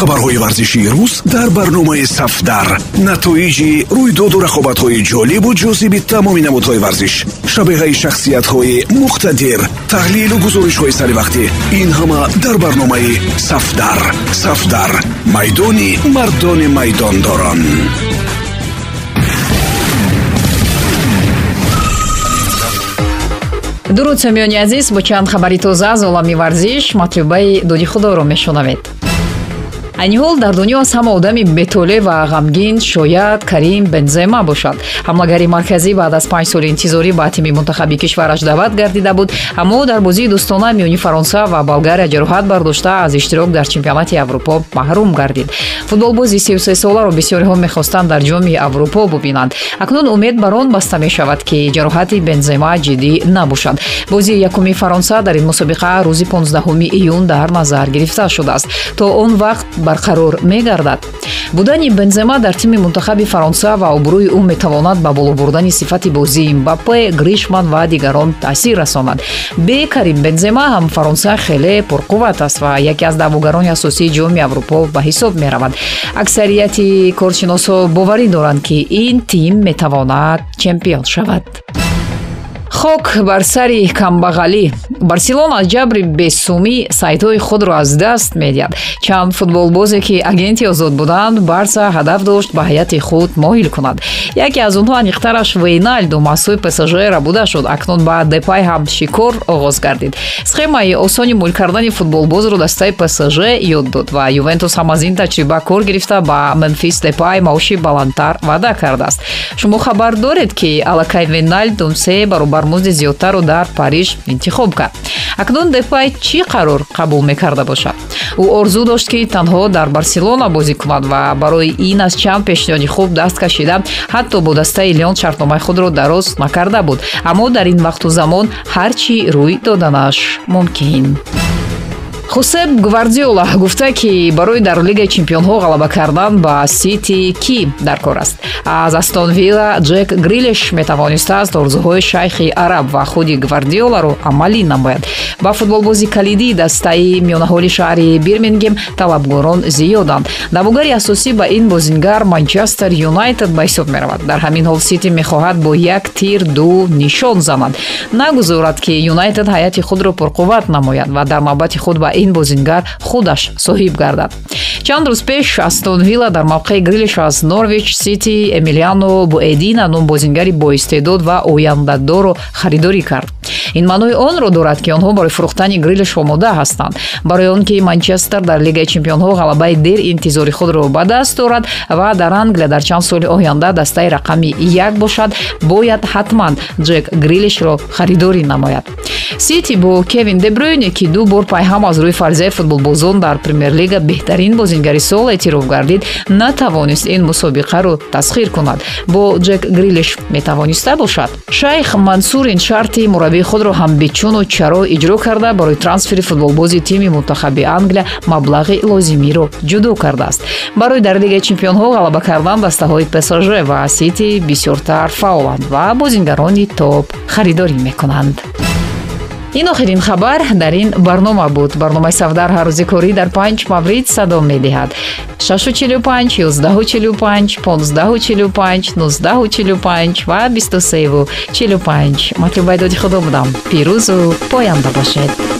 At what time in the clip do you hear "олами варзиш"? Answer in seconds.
26.08-26.84